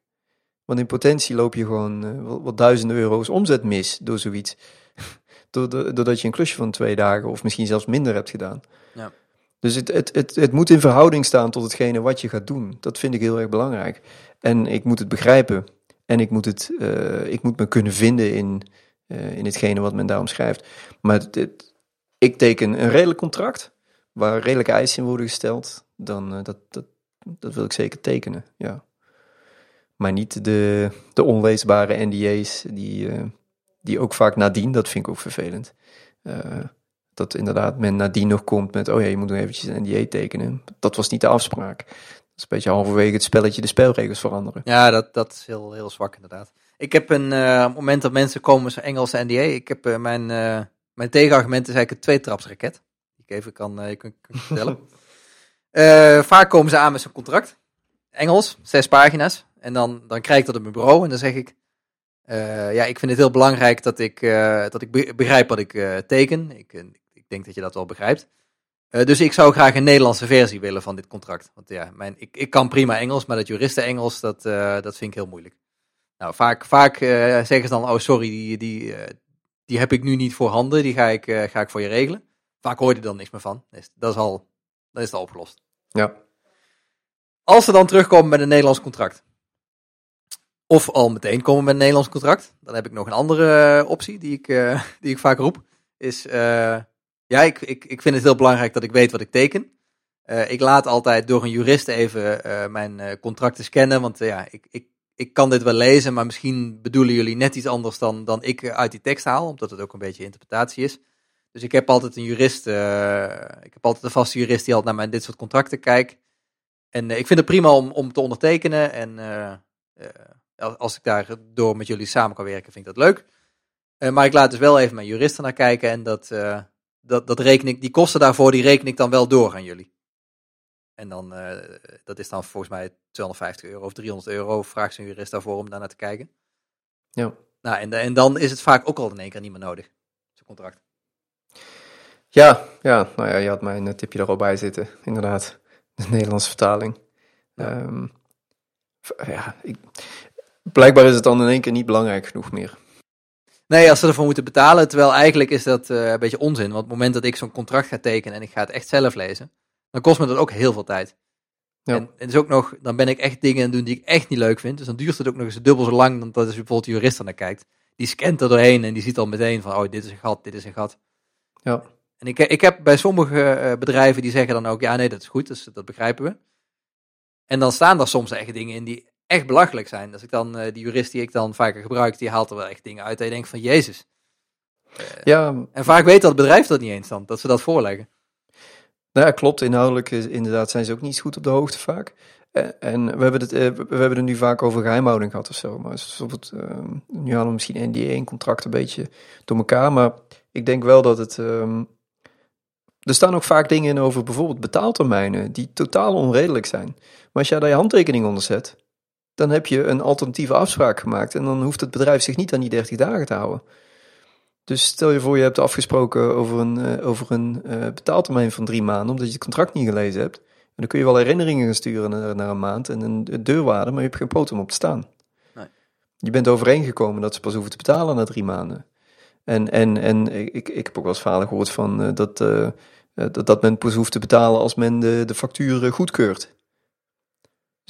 Want 0.71 0.83
in 0.83 0.89
potentie 0.89 1.37
loop 1.37 1.55
je 1.55 1.65
gewoon 1.65 2.05
eh, 2.05 2.23
wat, 2.23 2.41
wat 2.43 2.57
duizenden 2.57 2.97
euro's 2.97 3.29
omzet 3.29 3.63
mis 3.63 3.99
door 4.03 4.19
zoiets. 4.19 4.57
Doordat 5.51 6.21
je 6.21 6.27
een 6.27 6.33
klusje 6.33 6.57
van 6.57 6.71
twee 6.71 6.97
dagen 6.97 7.29
of 7.29 7.43
misschien 7.43 7.67
zelfs 7.67 7.87
minder 7.87 8.15
hebt 8.15 8.31
gedaan. 8.31 8.61
Ja. 8.95 9.13
Dus 9.59 9.75
het, 9.75 9.89
het, 9.89 10.15
het, 10.15 10.35
het 10.35 10.53
moet 10.53 10.71
in 10.71 10.81
verhouding 10.81 11.25
staan 11.25 11.51
tot 11.51 11.63
hetgene 11.63 12.01
wat 12.01 12.21
je 12.21 12.29
gaat 12.29 12.47
doen. 12.47 12.77
Dat 12.81 12.99
vind 12.99 13.15
ik 13.15 13.21
heel 13.21 13.41
erg 13.41 13.49
belangrijk. 13.49 14.01
En 14.41 14.67
ik 14.67 14.85
moet 14.85 14.99
het 14.99 15.09
begrijpen. 15.09 15.65
En 16.07 16.21
ik 16.21 16.31
moet, 16.31 16.45
het, 16.45 16.71
eh, 16.79 17.27
ik 17.27 17.43
moet 17.43 17.59
me 17.59 17.67
kunnen 17.69 17.93
vinden 17.93 18.35
in, 18.35 18.63
eh, 19.07 19.37
in 19.37 19.45
hetgene 19.45 19.81
wat 19.81 19.95
men 19.95 20.07
daarom 20.07 20.27
schrijft. 20.27 20.67
Maar 21.01 21.19
het, 21.19 21.35
het- 21.35 21.75
ik 22.19 22.37
teken 22.39 22.83
een 22.83 22.91
redelijk 22.91 23.19
contract, 23.19 23.73
waar 24.13 24.41
redelijke 24.41 24.73
eisen 24.73 25.03
in 25.03 25.09
worden 25.09 25.27
gesteld. 25.29 25.85
Dan 25.97 26.43
dat, 26.43 26.57
dat, 26.69 26.85
dat 27.39 27.55
wil 27.55 27.65
ik 27.65 27.73
zeker 27.73 28.01
tekenen, 28.01 28.45
ja. 28.57 28.85
Maar 30.01 30.13
niet 30.13 30.45
de, 30.45 30.91
de 31.13 31.23
onleesbare 31.23 32.07
NDA's, 32.07 32.65
die, 32.71 33.09
eh, 33.09 33.23
die 33.83 34.01
ook 34.01 34.15
vaak 34.15 34.37
nadien, 34.37 34.73
dat 34.73 34.89
vind 34.89 35.05
ik 35.07 35.11
ook 35.11 35.19
vervelend. 35.19 35.75
Eh, 36.23 36.39
dat 37.15 37.35
inderdaad 37.35 37.79
men 37.79 37.97
nadien 37.97 38.29
nog 38.29 38.45
komt 38.45 38.75
met, 38.75 38.89
oh 38.89 39.01
ja, 39.01 39.07
je 39.07 39.17
moet 39.17 39.29
nog 39.29 39.39
eventjes 39.39 39.65
een 39.65 39.83
NDA 39.83 40.07
tekenen. 40.09 40.63
Dat 40.79 40.97
was 40.97 41.09
niet 41.09 41.21
de 41.21 41.27
afspraak. 41.27 41.79
Dat 41.79 41.97
is 42.37 42.43
een 42.43 42.49
beetje 42.49 42.71
halverwege 42.71 43.13
het 43.13 43.23
spelletje 43.23 43.61
de 43.61 43.67
spelregels 43.67 44.21
veranderen. 44.21 44.63
Ja, 44.65 44.91
dat, 44.91 45.15
dat 45.15 45.33
is 45.33 45.47
heel, 45.47 45.73
heel 45.73 45.91
zwak 45.91 46.15
inderdaad. 46.15 46.53
Ik 46.77 46.93
heb 46.93 47.11
een 47.11 47.33
eh, 47.33 47.75
moment 47.75 48.03
dat 48.03 48.13
mensen 48.13 48.41
komen, 48.41 48.73
zo'n 48.73 48.83
Engelse 48.83 49.25
NDA. 49.25 49.41
Ik 49.41 49.69
heb 49.69 49.99
mijn, 49.99 50.27
mijn 50.95 51.11
tegenargument 51.11 51.69
is 51.69 51.75
eigenlijk 51.75 51.91
een 51.91 52.13
tweetrapsraket. 52.13 52.83
Die 53.17 53.25
ik 53.27 53.37
even 53.37 53.53
kan, 53.53 53.81
eh, 53.81 53.97
kan, 53.97 54.13
kan 54.21 54.41
vertellen. 54.41 54.79
Vaak 56.33 56.51
komen 56.51 56.71
ze 56.71 56.77
aan 56.77 56.93
met 56.93 57.01
zo'n 57.01 57.13
contract. 57.13 57.59
Engels, 58.11 58.59
zes 58.63 58.89
pagina's. 58.89 59.49
En 59.61 59.73
dan, 59.73 60.03
dan 60.07 60.21
krijg 60.21 60.41
ik 60.41 60.47
dat 60.47 60.55
op 60.57 60.61
mijn 60.63 60.73
bureau 60.73 61.03
en 61.05 61.09
dan 61.09 61.19
zeg 61.19 61.35
ik... 61.35 61.55
eh, 62.23 62.75
ja, 62.75 62.85
ik 62.85 62.99
vind 62.99 63.11
het 63.11 63.21
heel 63.21 63.31
belangrijk 63.31 63.83
dat 63.83 63.99
ik, 63.99 64.23
eh, 64.23 64.69
dat 64.69 64.83
ik 64.83 64.91
be- 64.91 65.13
begrijp 65.17 65.49
wat 65.49 65.59
ik 65.59 65.75
eh, 65.75 65.97
teken. 65.97 66.51
Ik, 66.51 66.73
ik 67.13 67.25
denk 67.29 67.45
dat 67.45 67.55
je 67.55 67.61
dat 67.61 67.75
wel 67.75 67.87
begrijpt. 67.87 68.29
Dus 68.91 69.21
ik 69.21 69.33
zou 69.33 69.53
graag 69.53 69.75
een 69.75 69.85
Nederlandse 69.85 70.27
versie 70.27 70.61
willen 70.61 70.83
van 70.83 70.97
dit 70.97 71.07
contract. 71.07 71.51
Want 71.55 71.69
ja, 71.69 71.91
mijn, 71.95 72.15
ik, 72.19 72.37
ik 72.37 72.51
kan 72.51 72.69
prima 72.69 72.99
Engels, 72.99 73.27
maar 73.27 73.37
dat 73.37 73.47
juristen-Engels, 73.47 74.21
dat, 74.21 74.45
eh, 74.45 74.81
dat 74.81 74.97
vind 74.97 75.11
ik 75.11 75.19
heel 75.19 75.27
moeilijk. 75.29 75.55
Nou, 76.19 76.35
vaak, 76.35 76.65
vaak 76.65 76.97
zeggen 76.97 77.63
ze 77.63 77.69
dan, 77.69 77.91
oh 77.91 77.99
sorry, 77.99 78.29
die, 78.29 78.57
die, 78.59 78.95
die 79.65 79.79
heb 79.79 79.93
ik 79.93 80.03
nu 80.03 80.17
niet 80.17 80.35
voorhanden, 80.35 80.83
die 80.83 80.95
ga 80.95 81.07
ik, 81.09 81.25
ga 81.51 81.61
ik 81.61 81.71
voor 81.71 81.81
je 81.81 81.89
regelen. 81.89 82.25
Vaak 82.61 82.79
hoor 82.79 82.91
je 82.91 82.97
er 82.97 83.03
dan 83.03 83.17
niks 83.17 83.31
meer 83.31 83.41
van. 83.41 83.65
Dus 83.71 83.91
dat 83.95 84.11
is 84.13 84.19
al, 84.19 84.49
dan 84.93 85.03
is 85.03 85.09
het 85.09 85.17
al 85.17 85.23
opgelost. 85.25 85.63
Ja, 85.89 86.15
Als 87.45 87.65
ze 87.65 87.73
dan 87.73 87.87
terugkomen 87.87 88.29
met 88.29 88.41
een 88.41 88.49
Nederlands 88.49 88.81
contract. 88.81 89.23
Of 90.73 90.91
al 90.91 91.11
meteen 91.11 91.43
komen 91.43 91.65
met 91.65 91.73
een 91.73 91.79
Nederlands 91.79 92.09
contract. 92.09 92.55
Dan 92.61 92.75
heb 92.75 92.87
ik 92.87 92.93
nog 92.93 93.07
een 93.07 93.13
andere 93.13 93.79
eh, 93.79 93.91
optie 93.91 94.19
die 94.19 94.33
ik, 94.33 94.49
eh, 94.49 94.83
die 95.01 95.11
ik 95.11 95.19
vaak 95.19 95.39
roep. 95.39 95.63
Is, 95.97 96.27
eh, 96.27 96.79
ja, 97.27 97.43
ik, 97.43 97.61
ik, 97.61 97.85
ik 97.85 98.03
vind 98.03 98.15
het 98.15 98.25
heel 98.25 98.35
belangrijk 98.35 98.73
dat 98.73 98.83
ik 98.83 98.93
weet 98.93 99.11
wat 99.11 99.21
ik 99.21 99.31
teken. 99.31 99.71
Ik 100.49 100.61
laat 100.61 100.87
altijd 100.87 101.29
door 101.29 101.43
een 101.43 101.51
jurist 101.51 101.89
even 101.89 102.41
mijn 102.73 103.21
contracten 103.21 103.65
scannen. 103.65 104.01
Want 104.01 104.19
ja, 104.19 104.47
ik, 104.51 104.67
ik, 104.71 104.87
ik 105.15 105.33
kan 105.33 105.51
dit 105.51 105.63
wel 105.63 105.73
lezen, 105.73 106.15
maar 106.15 106.27
misschien 106.27 106.83
bedoelen 106.83 107.15
jullie 107.15 107.37
net 107.37 107.55
iets 107.55 107.67
anders 107.67 107.99
dan, 107.99 108.25
dan 108.25 108.43
ik 108.43 108.71
uit 108.71 108.91
die 108.91 109.01
tekst 109.01 109.25
haal. 109.25 109.47
Omdat 109.47 109.71
het 109.71 109.81
ook 109.81 109.93
een 109.93 109.99
beetje 109.99 110.25
interpretatie 110.25 110.85
is. 110.85 110.99
Dus 111.53 111.63
ik 111.63 111.73
heb 111.73 111.91
altijd 111.91 112.17
een 112.17 112.25
jurist, 112.25 112.67
ik 113.63 113.73
heb 113.73 113.85
altijd 113.87 114.05
een 114.05 114.11
vaste 114.11 114.39
jurist 114.39 114.65
die 114.65 114.75
altijd 114.75 114.85
naar 114.85 115.03
mijn 115.05 115.11
dit 115.11 115.23
soort 115.23 115.37
contracten 115.37 115.81
kijkt. 115.81 116.17
En 116.91 117.11
ik 117.11 117.27
vind 117.27 117.39
het 117.39 117.49
prima 117.49 117.71
om, 117.71 117.91
om 117.91 118.13
te 118.13 118.21
ondertekenen. 118.21 118.93
En 118.93 119.19
als- 120.61 120.97
ik 120.97 121.03
daar 121.03 121.27
door 121.41 121.77
met 121.77 121.87
jullie 121.87 122.07
samen 122.07 122.37
kan 122.37 122.45
werken, 122.45 122.73
vind 122.73 122.87
ik 122.87 122.95
dat 122.95 123.05
leuk. 123.05 123.25
Eh, 123.99 124.11
maar 124.11 124.25
ik 124.25 124.33
laat 124.33 124.51
dus 124.51 124.59
wel 124.61 124.79
even 124.79 124.95
mijn 124.95 125.07
juristen 125.07 125.43
naar 125.43 125.53
kijken. 125.53 125.91
En 125.91 126.03
dat, 126.03 126.31
eh, 126.31 126.63
dat, 127.01 127.27
dat 127.27 127.41
reken 127.41 127.69
ik, 127.69 127.81
die 127.81 127.91
kosten 127.91 128.21
daarvoor, 128.21 128.51
die 128.51 128.63
reken 128.63 128.87
ik 128.87 128.97
dan 128.97 129.11
wel 129.11 129.29
door 129.29 129.55
aan 129.55 129.65
jullie. 129.65 129.93
En 130.95 131.09
dan, 131.09 131.35
eh, 131.35 131.79
dat 132.05 132.19
is 132.19 132.29
dan 132.29 132.45
volgens 132.45 132.73
mij 132.73 132.97
250 133.11 133.71
euro 133.71 133.85
of 133.85 133.93
300 133.93 134.29
euro. 134.37 134.63
Vraagt 134.63 134.95
zo'n 134.95 135.05
jurist 135.07 135.31
daarvoor 135.31 135.57
om 135.57 135.71
daar 135.71 135.79
naar 135.79 135.89
te 135.89 135.97
kijken. 135.97 136.31
ja. 137.11 137.35
Nou, 137.63 137.77
en, 137.79 137.93
en 137.93 138.15
dan 138.15 138.39
is 138.39 138.51
het 138.51 138.61
vaak 138.61 138.89
ook 138.89 138.99
al 138.99 139.11
in 139.11 139.19
één 139.19 139.31
keer 139.31 139.41
niet 139.41 139.51
meer 139.51 139.61
nodig. 139.61 139.91
Zo'n 140.33 140.47
contract. 140.47 140.81
Ja, 142.29 142.65
ja, 142.83 143.09
nou 143.17 143.29
ja, 143.29 143.37
je 143.37 143.49
had 143.49 143.63
mijn 143.63 143.97
tipje 143.97 144.19
er 144.19 144.29
al 144.29 144.37
bij 144.37 144.57
zitten, 144.57 144.89
inderdaad. 145.05 145.59
De 145.95 146.07
Nederlandse 146.11 146.49
vertaling. 146.49 146.99
Ja. 147.55 147.69
Ehm, 147.81 148.07
ja, 149.27 149.57
ik, 149.63 149.77
blijkbaar 150.73 151.05
is 151.05 151.15
het 151.15 151.25
dan 151.25 151.43
in 151.43 151.49
één 151.49 151.61
keer 151.61 151.73
niet 151.73 151.87
belangrijk 151.87 152.27
genoeg 152.27 152.53
meer. 152.53 152.79
Nee, 153.67 153.91
als 153.91 154.01
ze 154.01 154.07
ervoor 154.07 154.25
moeten 154.25 154.45
betalen. 154.45 154.89
Terwijl 154.89 155.13
eigenlijk 155.13 155.51
is 155.51 155.63
dat 155.63 155.91
eh, 155.91 156.11
een 156.11 156.19
beetje 156.19 156.39
onzin. 156.39 156.65
Want 156.65 156.85
op 156.85 156.89
het 156.89 156.99
moment 156.99 157.15
dat 157.15 157.25
ik 157.25 157.37
zo'n 157.37 157.51
contract 157.51 157.89
ga 157.89 157.99
tekenen 157.99 158.37
en 158.37 158.43
ik 158.43 158.51
ga 158.51 158.61
het 158.61 158.71
echt 158.71 158.89
zelf 158.89 159.15
lezen, 159.15 159.51
dan 159.91 160.01
kost 160.01 160.21
me 160.21 160.27
dat 160.27 160.37
ook 160.37 160.51
heel 160.51 160.73
veel 160.73 160.85
tijd. 160.85 161.17
Ja. 161.83 161.95
En 161.95 162.11
het 162.17 162.29
is 162.29 162.37
ook 162.37 162.49
nog, 162.49 162.75
dan 162.83 162.97
ben 162.97 163.09
ik 163.09 163.19
echt 163.19 163.41
dingen 163.41 163.57
aan 163.57 163.63
het 163.63 163.73
doen 163.73 163.85
die 163.85 163.97
ik 163.97 164.05
echt 164.05 164.29
niet 164.29 164.39
leuk 164.39 164.61
vind. 164.61 164.77
Dus 164.77 164.87
dan 164.87 164.97
duurt 164.97 165.19
het 165.19 165.29
ook 165.29 165.37
nog 165.37 165.45
eens 165.45 165.63
dubbel 165.63 165.85
zo 165.85 165.91
lang 165.91 166.19
dan 166.19 166.31
dat 166.33 166.47
als 166.47 166.55
bijvoorbeeld 166.55 166.85
de 166.85 166.91
jurist 166.91 167.19
er 167.19 167.25
naar 167.25 167.35
kijkt. 167.35 167.65
Die 167.97 168.07
scant 168.07 168.41
er 168.41 168.49
doorheen 168.49 168.85
en 168.85 168.95
die 168.95 169.03
ziet 169.03 169.19
al 169.19 169.27
meteen 169.27 169.63
van, 169.63 169.77
oh, 169.77 169.91
dit 169.91 170.05
is 170.05 170.11
een 170.11 170.17
gat, 170.17 170.45
dit 170.45 170.55
is 170.55 170.65
een 170.65 170.73
gat. 170.73 170.99
Ja, 171.63 171.83
En 172.19 172.27
ik, 172.27 172.39
ik 172.39 172.61
heb 172.61 172.79
bij 172.83 172.97
sommige 172.97 173.43
eh, 173.43 173.79
bedrijven 173.79 174.23
die 174.23 174.31
zeggen 174.31 174.55
dan 174.55 174.67
ook, 174.67 174.81
ja 174.81 174.97
nee, 174.97 175.09
dat 175.09 175.21
is 175.21 175.29
goed, 175.29 175.47
dus 175.47 175.65
dat 175.73 175.85
begrijpen 175.85 176.25
we. 176.25 176.37
En 177.47 177.61
dan 177.61 177.73
staan 177.73 177.99
daar 177.99 178.09
soms 178.09 178.31
echt 178.31 178.53
dingen 178.53 178.75
in 178.75 178.85
die 178.85 179.10
echt 179.31 179.47
belachelijk 179.47 179.89
zijn. 179.89 180.13
Als 180.13 180.23
ik 180.23 180.31
dan, 180.31 180.59
eh, 180.59 180.73
die 180.73 180.85
jurist 180.85 181.13
die 181.13 181.23
ik 181.23 181.33
dan 181.33 181.55
vaker 181.55 181.83
gebruik, 181.83 182.19
die 182.19 182.31
haalt 182.31 182.51
er 182.51 182.57
wel 182.57 182.67
echt 182.69 182.85
dingen 182.85 183.05
uit 183.05 183.19
dat 183.19 183.27
je 183.27 183.33
denkt 183.33 183.49
van, 183.49 183.61
jezus. 183.61 184.07
ja 185.25 185.67
En 185.73 185.85
vaak 185.85 186.05
weet 186.05 186.23
dat 186.23 186.37
bedrijf 186.37 186.67
dat 186.67 186.81
niet 186.81 186.91
eens 186.91 187.09
dan, 187.09 187.23
dat 187.27 187.41
ze 187.41 187.47
dat 187.47 187.61
voorleggen. 187.61 188.09
Nou 189.13 189.27
ja, 189.27 189.33
klopt. 189.33 189.61
Inhoudelijk 189.61 190.11
is, 190.11 190.27
inderdaad 190.27 190.71
zijn 190.71 190.85
ze 190.85 190.93
ook 190.93 191.01
niet 191.01 191.21
goed 191.21 191.37
op 191.37 191.43
de 191.43 191.51
hoogte 191.51 191.79
vaak. 191.79 192.15
Eh, 192.51 192.69
En 192.81 193.17
we 193.17 193.23
hebben, 193.23 193.41
het, 193.41 193.53
eh, 193.53 193.61
we 193.61 193.97
hebben 193.97 194.17
het 194.17 194.25
nu 194.25 194.37
vaak 194.37 194.63
over 194.63 194.83
geheimhouding 194.83 195.31
gehad 195.31 195.49
of 195.49 195.57
zo. 195.57 195.79
Maar 195.79 195.91
bijvoorbeeld, 195.91 196.51
ehm, 196.55 196.89
nu 197.07 197.31
halen 197.33 197.47
we 197.47 197.53
misschien 197.53 197.91
NDA 197.91 198.09
en 198.15 198.25
contract 198.25 198.65
een 198.65 198.71
beetje 198.71 199.11
door 199.45 199.57
elkaar. 199.57 199.93
Maar 199.93 200.13
ik 200.53 200.67
denk 200.67 200.85
wel 200.85 201.03
dat 201.03 201.19
het... 201.19 201.39
ehm, 201.39 201.85
er 203.01 203.15
staan 203.15 203.35
ook 203.35 203.43
vaak 203.43 203.69
dingen 203.69 203.91
in 203.91 203.99
over 203.99 204.23
bijvoorbeeld 204.23 204.61
betaaltermijnen 204.61 205.53
die 205.53 205.73
totaal 205.73 206.15
onredelijk 206.15 206.67
zijn. 206.67 206.87
Maar 206.97 207.29
als 207.33 207.49
jij 207.49 207.61
daar 207.61 207.69
je 207.69 207.75
handtekening 207.75 208.27
onder 208.27 208.43
zet, 208.43 208.77
dan 209.41 209.51
heb 209.51 209.67
je 209.67 209.85
een 209.85 210.01
alternatieve 210.01 210.55
afspraak 210.55 211.01
gemaakt. 211.01 211.35
En 211.35 211.45
dan 211.45 211.63
hoeft 211.63 211.81
het 211.81 211.91
bedrijf 211.91 212.23
zich 212.23 212.37
niet 212.37 212.55
aan 212.55 212.61
die 212.61 212.69
30 212.69 212.97
dagen 212.97 213.27
te 213.27 213.35
houden. 213.35 213.63
Dus 214.65 214.85
stel 214.85 215.11
je 215.11 215.21
voor, 215.21 215.37
je 215.37 215.43
hebt 215.43 215.59
afgesproken 215.59 216.35
over 216.35 216.59
een, 216.59 216.79
eh, 216.79 217.07
over 217.07 217.27
een 217.33 217.61
eh, 217.65 217.79
betaaltermijn 217.79 218.53
van 218.53 218.65
drie 218.65 218.83
maanden, 218.83 219.11
omdat 219.11 219.27
je 219.27 219.33
het 219.33 219.43
contract 219.43 219.75
niet 219.75 219.89
gelezen 219.89 220.21
hebt. 220.21 220.37
En 220.37 220.77
dan 220.77 220.87
kun 220.87 220.99
je 220.99 221.05
wel 221.05 221.17
herinneringen 221.17 221.65
gaan 221.65 221.75
sturen 221.75 222.11
naar, 222.11 222.35
naar 222.35 222.51
een 222.51 222.59
maand 222.59 222.89
en 222.89 223.01
een, 223.01 223.25
deurwaarde, 223.41 223.91
maar 223.91 224.01
je 224.01 224.07
hebt 224.07 224.17
geen 224.17 224.29
poot 224.29 224.53
om 224.53 224.61
op 224.61 224.69
te 224.69 224.75
staan. 224.75 225.05
Nee. 225.55 225.67
Je 226.17 226.31
bent 226.31 226.49
overeengekomen 226.49 227.23
dat 227.23 227.35
ze 227.35 227.41
pas 227.41 227.53
hoeven 227.53 227.71
te 227.71 227.77
betalen 227.77 228.17
na 228.17 228.25
drie 228.25 228.45
maanden. 228.45 228.87
En, 229.45 229.71
en, 229.71 229.97
en 229.97 230.29
ik, 230.55 230.69
ik 230.69 230.87
heb 230.87 230.99
ook 230.99 231.05
wel 231.05 231.13
eens 231.13 231.23
verhalen 231.23 231.49
gehoord 231.49 231.71
van 231.71 232.03
uh, 232.03 232.09
dat, 232.15 232.37
dat, 233.15 233.47
dat 233.47 233.63
men 233.63 233.79
pas 233.79 233.95
hoeft 233.95 234.13
te 234.13 234.19
betalen 234.19 234.61
als 234.61 234.75
men 234.75 235.01
de, 235.01 235.23
de 235.27 235.35
factuur 235.35 235.93
goedkeurt. 235.93 236.53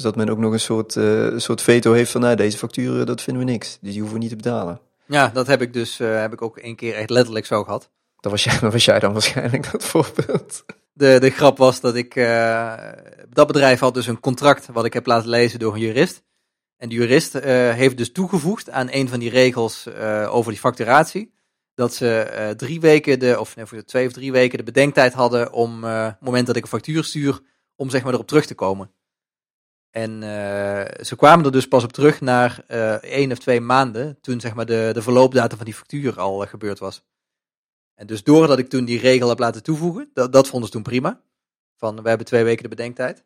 Dus 0.01 0.09
dat 0.13 0.25
men 0.25 0.31
ook 0.31 0.39
nog 0.39 0.53
een 0.53 0.61
soort, 0.61 0.95
uh, 0.95 1.39
soort 1.39 1.63
veto 1.63 1.93
heeft 1.93 2.11
van 2.11 2.21
nou, 2.21 2.37
deze 2.37 2.59
facturen, 2.59 3.07
dat 3.07 3.23
vinden 3.23 3.45
we 3.45 3.51
niks. 3.51 3.79
Dus 3.81 3.91
die 3.91 4.01
hoeven 4.01 4.19
we 4.19 4.23
niet 4.23 4.31
te 4.31 4.37
betalen. 4.37 4.81
Ja, 5.07 5.29
dat 5.29 5.47
heb 5.47 5.63
ik 5.63 5.73
dus 5.73 5.99
heb 5.99 6.33
ik 6.33 6.43
ook 6.43 6.59
één 6.59 6.77
keer 6.77 6.95
echt 6.95 7.11
letterlijk 7.11 7.47
zo 7.47 7.65
gehad. 7.65 7.91
Dat 8.21 8.33
was 8.33 8.45
jij, 8.45 8.59
dat 8.61 8.73
was 8.73 8.85
jij 8.85 8.99
dan 8.99 9.13
waarschijnlijk 9.13 9.73
dat 9.73 9.85
voorbeeld. 9.85 10.65
De, 10.93 11.19
de 11.21 11.31
grap 11.31 11.59
was 11.59 11.81
dat 11.81 11.95
ik, 11.95 12.15
dat 13.31 13.47
bedrijf 13.47 13.81
had 13.81 13.95
dus 13.95 14.07
een 14.07 14.21
contract 14.21 14.67
wat 14.73 14.85
ik 14.85 14.93
heb 14.93 15.07
laten 15.07 15.29
lezen 15.29 15.59
door 15.59 15.75
een 15.75 15.81
jurist. 15.81 16.23
En 16.77 16.89
de 16.89 16.95
jurist 16.95 17.33
heeft 17.33 17.97
dus 17.97 18.13
toegevoegd 18.13 18.71
aan 18.71 18.89
een 18.91 19.09
van 19.09 19.19
die 19.19 19.31
regels 19.31 19.89
over 20.29 20.51
die 20.51 20.61
facturatie 20.61 21.33
dat 21.75 21.95
ze 21.95 22.53
drie 22.57 22.81
weken, 22.81 23.19
de, 23.19 23.41
of 23.41 23.57
nee, 23.57 23.67
voor 23.67 23.85
twee 23.85 24.07
of 24.07 24.13
drie 24.13 24.33
weken 24.33 24.59
de 24.59 24.65
bedenktijd 24.65 25.13
hadden 25.13 25.53
om, 25.53 25.85
uh, 25.85 26.05
het 26.05 26.21
moment 26.21 26.47
dat 26.47 26.57
ik 26.57 26.63
een 26.63 26.69
factuur 26.69 27.05
stuur, 27.05 27.41
om 27.77 27.91
zeg 27.91 28.03
maar 28.03 28.13
erop 28.13 28.27
terug 28.27 28.47
te 28.47 28.55
komen. 28.55 28.91
En 29.91 30.11
uh, 30.11 31.05
ze 31.05 31.17
kwamen 31.17 31.45
er 31.45 31.53
dus 31.53 31.69
pas 31.69 31.85
op 31.85 31.93
terug 31.93 32.21
na 32.21 32.65
één 33.01 33.33
of 33.33 33.39
twee 33.39 33.61
maanden, 33.61 34.19
toen 34.21 34.41
zeg 34.41 34.55
maar 34.55 34.67
de, 34.67 34.91
de 34.93 35.03
verloopdatum 35.03 35.57
van 35.57 35.67
die 35.67 35.75
factuur 35.75 36.21
al 36.21 36.39
gebeurd 36.39 36.79
was. 36.79 37.05
En 37.95 38.07
dus 38.07 38.25
doordat 38.25 38.59
ik 38.59 38.69
toen 38.69 38.85
die 38.85 39.01
regel 39.01 39.29
heb 39.29 39.39
laten 39.39 39.63
toevoegen, 39.63 40.11
dat, 40.15 40.33
dat 40.33 40.49
vonden 40.49 40.69
ze 40.69 40.75
toen 40.75 40.83
prima. 40.83 41.21
Van 41.77 42.03
we 42.03 42.09
hebben 42.09 42.27
twee 42.27 42.45
weken 42.45 42.63
de 42.63 42.69
bedenktijd. 42.69 43.25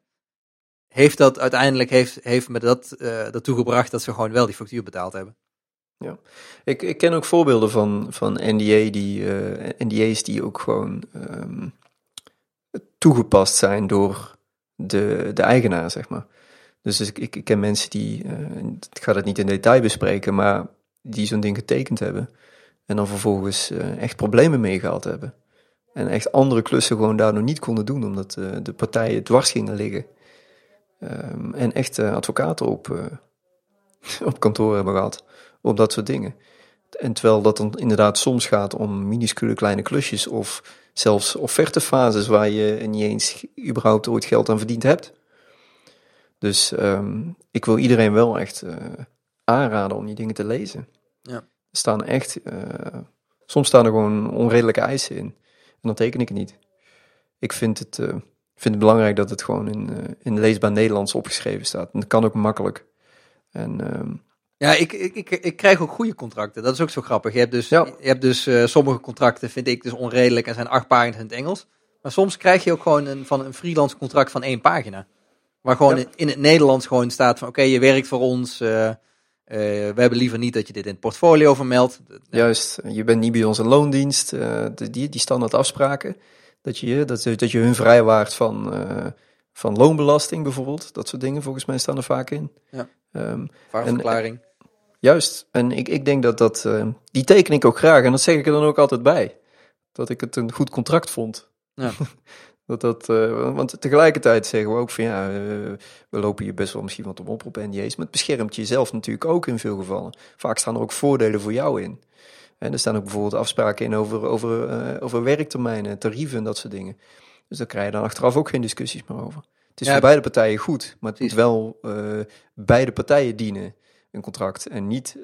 Heeft 0.88 1.18
dat 1.18 1.38
uiteindelijk 1.38 1.90
heeft, 1.90 2.18
heeft 2.22 2.48
me 2.48 2.58
dat 2.58 2.90
ertoe 2.92 3.56
gebracht 3.56 3.90
dat 3.90 4.02
ze 4.02 4.12
gewoon 4.12 4.32
wel 4.32 4.46
die 4.46 4.54
factuur 4.54 4.82
betaald 4.82 5.12
hebben. 5.12 5.36
Ja, 5.98 6.18
ik, 6.64 6.82
ik 6.82 6.98
ken 6.98 7.12
ook 7.12 7.24
voorbeelden 7.24 7.70
van, 7.70 8.06
van 8.10 8.32
NDA 8.32 8.90
die, 8.90 9.20
uh, 9.20 9.68
NDA's 9.78 10.22
die 10.22 10.44
ook 10.44 10.60
gewoon 10.60 11.02
um, 11.14 11.72
toegepast 12.98 13.54
zijn 13.54 13.86
door 13.86 14.36
de, 14.74 15.30
de 15.34 15.42
eigenaar, 15.42 15.90
zeg 15.90 16.08
maar. 16.08 16.26
Dus 16.84 17.00
ik, 17.00 17.18
ik, 17.18 17.44
ken 17.44 17.60
mensen 17.60 17.90
die, 17.90 18.24
uh, 18.24 18.32
ik 18.92 19.02
ga 19.02 19.12
dat 19.12 19.24
niet 19.24 19.38
in 19.38 19.46
detail 19.46 19.80
bespreken, 19.80 20.34
maar 20.34 20.66
die 21.02 21.26
zo'n 21.26 21.40
ding 21.40 21.56
getekend 21.56 21.98
hebben. 21.98 22.30
En 22.86 22.96
dan 22.96 23.06
vervolgens 23.06 23.70
uh, 23.70 24.02
echt 24.02 24.16
problemen 24.16 24.60
mee 24.60 24.80
gehad 24.80 25.04
hebben. 25.04 25.34
En 25.92 26.08
echt 26.08 26.32
andere 26.32 26.62
klussen 26.62 26.96
gewoon 26.96 27.16
daar 27.16 27.32
nog 27.32 27.42
niet 27.42 27.58
konden 27.58 27.86
doen, 27.86 28.04
omdat 28.04 28.32
de 28.62 28.72
partijen 28.76 29.22
dwars 29.22 29.50
gingen 29.50 29.74
liggen. 29.74 30.06
Um, 31.00 31.54
en 31.54 31.72
echt 31.72 31.98
advocaten 31.98 32.66
op, 32.66 33.10
op 34.24 34.40
kantoor 34.40 34.74
hebben 34.74 34.94
gehad 34.94 35.24
op 35.60 35.76
dat 35.76 35.92
soort 35.92 36.06
dingen. 36.06 36.34
En 36.98 37.12
terwijl 37.12 37.42
dat 37.42 37.56
dan 37.56 37.72
inderdaad 37.72 38.18
soms 38.18 38.46
gaat 38.46 38.74
om 38.74 39.08
minuscule 39.08 39.54
kleine 39.54 39.82
klusjes 39.82 40.26
of 40.26 40.62
zelfs 40.92 41.36
offertefases 41.36 42.26
waar 42.26 42.48
je 42.48 42.86
niet 42.86 43.02
eens 43.02 43.46
überhaupt 43.68 44.08
ooit 44.08 44.24
geld 44.24 44.48
aan 44.48 44.58
verdiend 44.58 44.82
hebt. 44.82 45.12
Dus 46.44 46.72
um, 46.72 47.36
ik 47.50 47.64
wil 47.64 47.78
iedereen 47.78 48.12
wel 48.12 48.38
echt 48.38 48.62
uh, 48.62 48.76
aanraden 49.44 49.96
om 49.96 50.06
die 50.06 50.14
dingen 50.14 50.34
te 50.34 50.44
lezen. 50.44 50.88
Ja. 51.22 51.34
Er 51.34 51.78
staan 51.78 52.04
echt, 52.04 52.40
uh, 52.44 52.62
soms 53.46 53.66
staan 53.66 53.84
er 53.84 53.90
gewoon 53.90 54.30
onredelijke 54.30 54.80
eisen 54.80 55.16
in. 55.16 55.24
En 55.70 55.80
dan 55.80 55.94
teken 55.94 56.20
ik 56.20 56.28
het 56.28 56.38
niet. 56.38 56.58
Ik 57.38 57.52
vind 57.52 57.78
het, 57.78 57.98
uh, 57.98 58.08
vind 58.54 58.74
het 58.74 58.78
belangrijk 58.78 59.16
dat 59.16 59.30
het 59.30 59.42
gewoon 59.42 59.68
in, 59.68 59.90
in 60.22 60.40
leesbaar 60.40 60.72
Nederlands 60.72 61.14
opgeschreven 61.14 61.66
staat. 61.66 61.90
En 61.92 62.00
dat 62.00 62.08
kan 62.08 62.24
ook 62.24 62.34
makkelijk. 62.34 62.86
En 63.50 63.98
um, 63.98 64.22
ja, 64.56 64.74
ik, 64.74 64.92
ik, 64.92 65.14
ik, 65.14 65.30
ik, 65.30 65.56
krijg 65.56 65.80
ook 65.80 65.90
goede 65.90 66.14
contracten. 66.14 66.62
Dat 66.62 66.74
is 66.74 66.80
ook 66.80 66.90
zo 66.90 67.02
grappig. 67.02 67.32
Je 67.32 67.38
hebt 67.38 67.52
dus, 67.52 67.68
ja. 67.68 67.84
je 68.00 68.08
hebt 68.08 68.22
dus 68.22 68.46
uh, 68.46 68.66
sommige 68.66 69.00
contracten, 69.00 69.50
vind 69.50 69.68
ik 69.68 69.82
dus 69.82 69.92
onredelijk 69.92 70.46
en 70.46 70.54
zijn 70.54 70.68
acht 70.68 70.86
pagina's 70.86 71.16
in 71.16 71.26
het 71.26 71.32
Engels. 71.32 71.66
Maar 72.02 72.12
soms 72.12 72.36
krijg 72.36 72.64
je 72.64 72.72
ook 72.72 72.82
gewoon 72.82 73.06
een, 73.06 73.26
van 73.26 73.44
een 73.44 73.54
freelance 73.54 73.96
contract 73.96 74.30
van 74.30 74.42
één 74.42 74.60
pagina. 74.60 75.06
Waar 75.64 75.76
gewoon 75.76 75.96
ja. 75.96 76.04
in, 76.16 76.28
het 76.28 76.38
Nederlands 76.38 76.86
gewoon 76.86 77.10
staat 77.10 77.38
van 77.38 77.48
oké, 77.48 77.60
okay, 77.60 77.72
je 77.72 77.78
werkt 77.78 78.08
voor 78.08 78.20
ons. 78.20 78.60
Uh, 78.60 78.88
uh, 78.88 78.94
we 79.46 79.94
hebben 79.96 80.18
liever 80.18 80.38
niet 80.38 80.52
dat 80.54 80.66
je 80.66 80.72
dit 80.72 80.84
in 80.84 80.90
het 80.90 81.00
portfolio 81.00 81.54
vermeldt. 81.54 82.00
Juist, 82.30 82.80
je 82.88 83.04
bent 83.04 83.20
niet 83.20 83.32
bij 83.32 83.44
onze 83.44 83.64
loondienst. 83.64 84.34
die, 84.74 85.08
die 85.08 85.20
standaard 85.20 85.54
afspraken. 85.54 86.16
Dat 86.60 86.78
je, 86.78 87.04
dat, 87.04 87.22
dat 87.22 87.50
je 87.50 87.58
hun 87.58 87.74
vrijwaart 87.74 88.34
van, 88.34 88.74
van 89.52 89.76
loonbelasting 89.76 90.42
bijvoorbeeld. 90.42 90.94
Dat 90.94 91.08
soort 91.08 91.22
dingen 91.22 91.42
volgens 91.42 91.64
mij 91.64 91.78
staan 91.78 91.96
er 91.96 92.02
vaak 92.02 92.30
in. 92.30 92.52
Ja. 92.70 92.88
Um. 93.12 93.48
Juist, 95.04 95.48
en 95.50 95.72
ik, 95.72 95.88
ik 95.88 96.04
denk 96.04 96.22
dat 96.22 96.38
dat, 96.38 96.64
uh, 96.66 96.86
die 97.10 97.24
teken 97.24 97.54
ik 97.54 97.64
ook 97.64 97.78
graag 97.78 98.04
en 98.04 98.10
dat 98.10 98.20
zeg 98.20 98.36
ik 98.36 98.46
er 98.46 98.52
dan 98.52 98.64
ook 98.64 98.78
altijd 98.78 99.02
bij. 99.02 99.36
Dat 99.92 100.08
ik 100.08 100.20
het 100.20 100.36
een 100.36 100.52
goed 100.52 100.70
contract 100.70 101.10
vond. 101.10 101.50
Ja. 101.74 101.90
dat 102.66 102.80
dat, 102.80 103.08
uh, 103.08 103.54
want 103.54 103.80
tegelijkertijd 103.80 104.46
zeggen 104.46 104.70
we 104.70 104.76
ook 104.76 104.90
van 104.90 105.04
ja, 105.04 105.28
uh, 105.28 105.36
we 106.08 106.18
lopen 106.18 106.44
hier 106.44 106.54
best 106.54 106.72
wel 106.72 106.82
misschien 106.82 107.04
wat 107.04 107.20
op 107.20 107.46
op 107.46 107.56
NDA's, 107.56 107.96
maar 107.96 108.06
het 108.06 108.10
beschermt 108.10 108.56
jezelf 108.56 108.92
natuurlijk 108.92 109.24
ook 109.24 109.46
in 109.46 109.58
veel 109.58 109.76
gevallen. 109.76 110.16
Vaak 110.36 110.58
staan 110.58 110.74
er 110.74 110.80
ook 110.80 110.92
voordelen 110.92 111.40
voor 111.40 111.52
jou 111.52 111.82
in. 111.82 112.02
En 112.58 112.72
er 112.72 112.78
staan 112.78 112.96
ook 112.96 113.02
bijvoorbeeld 113.02 113.34
afspraken 113.34 113.84
in 113.84 113.94
over, 113.94 114.22
over, 114.22 115.02
over 115.02 115.22
werktermijnen, 115.22 115.98
tarieven 115.98 116.38
en 116.38 116.44
dat 116.44 116.58
soort 116.58 116.72
dingen. 116.72 116.98
Dus 117.48 117.58
daar 117.58 117.66
krijg 117.66 117.86
je 117.86 117.92
dan 117.92 118.02
achteraf 118.02 118.36
ook 118.36 118.48
geen 118.48 118.60
discussies 118.60 119.02
meer 119.08 119.24
over. 119.24 119.42
Het 119.70 119.80
is 119.80 119.86
ja, 119.86 119.92
voor 119.92 120.02
beide 120.02 120.20
partijen 120.20 120.58
goed, 120.58 120.96
maar 121.00 121.10
het 121.10 121.20
moet 121.20 121.32
wel 121.32 121.80
beide 122.54 122.92
partijen 122.92 123.36
dienen 123.36 123.74
een 124.10 124.20
contract 124.20 124.66
en 124.66 124.86
niet, 124.86 125.16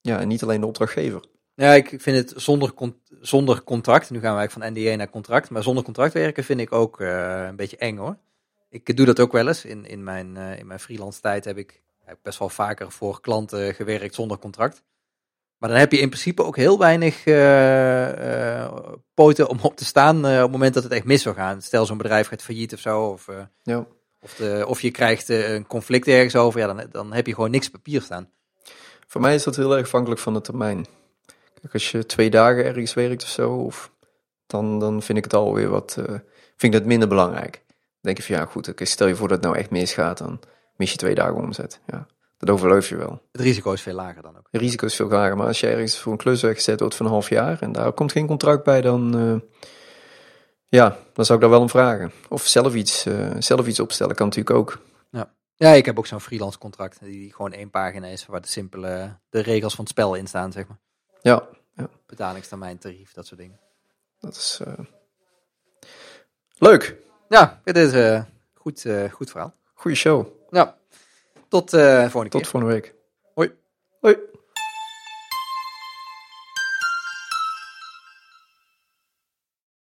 ja, 0.00 0.20
en 0.20 0.28
niet 0.28 0.42
alleen 0.42 0.60
de 0.60 0.66
opdrachtgever. 0.66 1.22
Ja, 1.62 1.72
ik 1.72 1.88
vind 1.88 2.16
het 2.16 2.42
zonder, 2.42 2.72
zonder 3.20 3.62
contract, 3.62 4.10
nu 4.10 4.20
gaan 4.20 4.36
eigenlijk 4.36 4.66
van 4.66 4.82
NDA 4.82 4.96
naar 4.96 5.10
contract, 5.10 5.50
maar 5.50 5.62
zonder 5.62 5.84
contract 5.84 6.12
werken 6.12 6.44
vind 6.44 6.60
ik 6.60 6.72
ook 6.72 7.00
uh, 7.00 7.44
een 7.46 7.56
beetje 7.56 7.76
eng 7.76 7.96
hoor. 7.96 8.16
Ik 8.70 8.96
doe 8.96 9.06
dat 9.06 9.20
ook 9.20 9.32
wel 9.32 9.48
eens. 9.48 9.64
In, 9.64 9.86
in 9.86 10.04
mijn, 10.04 10.34
uh, 10.36 10.58
in 10.58 10.66
mijn 10.66 10.80
freelance 10.80 11.20
tijd 11.20 11.44
heb 11.44 11.56
ik, 11.56 11.82
heb 12.04 12.18
best 12.22 12.38
wel 12.38 12.48
vaker 12.48 12.90
voor 12.90 13.20
klanten 13.20 13.74
gewerkt 13.74 14.14
zonder 14.14 14.38
contract. 14.38 14.82
Maar 15.58 15.70
dan 15.70 15.78
heb 15.78 15.92
je 15.92 15.98
in 15.98 16.08
principe 16.08 16.44
ook 16.44 16.56
heel 16.56 16.78
weinig 16.78 17.26
uh, 17.26 18.72
poten 19.14 19.48
om 19.48 19.58
op 19.62 19.76
te 19.76 19.84
staan 19.84 20.16
op 20.16 20.24
het 20.24 20.50
moment 20.50 20.74
dat 20.74 20.82
het 20.82 20.92
echt 20.92 21.04
mis 21.04 21.22
zou 21.22 21.34
gaan. 21.34 21.62
Stel 21.62 21.86
zo'n 21.86 21.96
bedrijf 21.96 22.28
gaat 22.28 22.42
failliet 22.42 22.72
of 22.72 22.80
zo. 22.80 23.04
Of, 23.04 23.28
ja. 23.62 23.86
Of, 24.22 24.34
de, 24.34 24.64
of 24.68 24.80
je 24.80 24.90
krijgt 24.90 25.30
eh, 25.30 25.52
een 25.52 25.66
conflict 25.66 26.08
ergens 26.08 26.36
over, 26.36 26.60
ja, 26.60 26.66
dan, 26.66 26.86
dan 26.90 27.12
heb 27.12 27.26
je 27.26 27.34
gewoon 27.34 27.50
niks 27.50 27.68
papier 27.68 28.02
staan. 28.02 28.30
Voor 29.06 29.20
mij 29.20 29.34
is 29.34 29.42
dat 29.42 29.56
heel 29.56 29.76
erg 29.76 29.84
afhankelijk 29.84 30.20
van 30.20 30.34
de 30.34 30.40
termijn. 30.40 30.86
Als 31.72 31.90
je 31.90 32.06
twee 32.06 32.30
dagen 32.30 32.64
ergens 32.64 32.94
werkt 32.94 33.22
of 33.22 33.28
zo, 33.28 33.52
of, 33.52 33.92
dan, 34.46 34.78
dan 34.78 35.02
vind 35.02 35.18
ik 35.18 35.24
het 35.24 35.34
alweer 35.34 35.68
wat, 35.68 35.96
uh, 35.98 36.04
vind 36.56 36.62
ik 36.62 36.72
dat 36.72 36.84
minder 36.84 37.08
belangrijk. 37.08 37.62
Dan 37.66 37.76
denk 38.00 38.16
je 38.16 38.22
van 38.22 38.34
ja, 38.36 38.44
goed, 38.44 38.68
okay, 38.68 38.86
stel 38.86 39.06
je 39.06 39.16
voor 39.16 39.28
dat 39.28 39.36
het 39.36 39.46
nou 39.46 39.58
echt 39.58 39.70
misgaat, 39.70 40.18
dan 40.18 40.40
mis 40.76 40.90
je 40.90 40.96
twee 40.96 41.14
dagen 41.14 41.34
omzet. 41.34 41.80
Ja, 41.86 42.06
dat 42.38 42.50
overleef 42.50 42.88
je 42.88 42.96
wel. 42.96 43.22
Het 43.32 43.40
risico 43.40 43.72
is 43.72 43.82
veel 43.82 43.94
lager 43.94 44.22
dan 44.22 44.36
ook. 44.36 44.48
Het 44.50 44.60
risico 44.60 44.86
is 44.86 44.94
veel 44.94 45.08
lager, 45.08 45.36
maar 45.36 45.46
als 45.46 45.60
je 45.60 45.66
ergens 45.66 45.98
voor 45.98 46.12
een 46.12 46.18
klus 46.18 46.42
weggezet 46.42 46.80
wordt 46.80 46.94
van 46.94 47.06
een 47.06 47.12
half 47.12 47.28
jaar 47.28 47.60
en 47.60 47.72
daar 47.72 47.92
komt 47.92 48.12
geen 48.12 48.26
contract 48.26 48.64
bij, 48.64 48.80
dan, 48.80 49.18
uh, 49.18 49.40
ja, 50.68 50.96
dan 51.12 51.24
zou 51.24 51.38
ik 51.38 51.44
daar 51.44 51.52
wel 51.52 51.60
om 51.60 51.68
vragen. 51.68 52.12
Of 52.28 52.46
zelf 52.46 52.74
iets, 52.74 53.06
uh, 53.06 53.30
zelf 53.38 53.66
iets 53.66 53.80
opstellen 53.80 54.14
kan 54.14 54.26
natuurlijk 54.26 54.56
ook. 54.56 54.78
Ja, 55.10 55.34
ja 55.54 55.70
ik 55.70 55.84
heb 55.84 55.98
ook 55.98 56.06
zo'n 56.06 56.20
freelance 56.20 56.58
contract 56.58 57.00
die 57.00 57.32
gewoon 57.32 57.52
één 57.52 57.70
pagina 57.70 58.06
is 58.06 58.26
waar 58.26 58.40
de 58.40 58.48
simpele 58.48 59.18
de 59.28 59.40
regels 59.40 59.74
van 59.74 59.84
het 59.84 59.92
spel 59.92 60.14
in 60.14 60.26
staan, 60.26 60.52
zeg 60.52 60.68
maar. 60.68 60.78
Ja. 61.22 61.48
ja. 61.76 61.88
Betalingstermijn, 62.06 62.78
tarief, 62.78 63.12
dat 63.12 63.26
soort 63.26 63.40
dingen. 63.40 63.60
Dat 64.20 64.34
is 64.34 64.60
uh... 64.66 64.78
leuk. 66.58 66.96
Ja, 67.28 67.60
dit 67.64 67.76
is 67.76 67.92
uh, 67.92 68.22
goed, 68.54 68.86
goed 69.10 69.30
verhaal. 69.30 69.54
Goeie 69.74 69.96
show. 69.96 70.26
Ja. 70.50 70.78
Tot 71.48 71.70
volgende 71.70 72.28
Tot 72.28 72.30
keer. 72.30 72.46
volgende 72.46 72.74
week. 72.74 72.94
Hoi. 73.34 73.54
Hoi. 74.00 74.16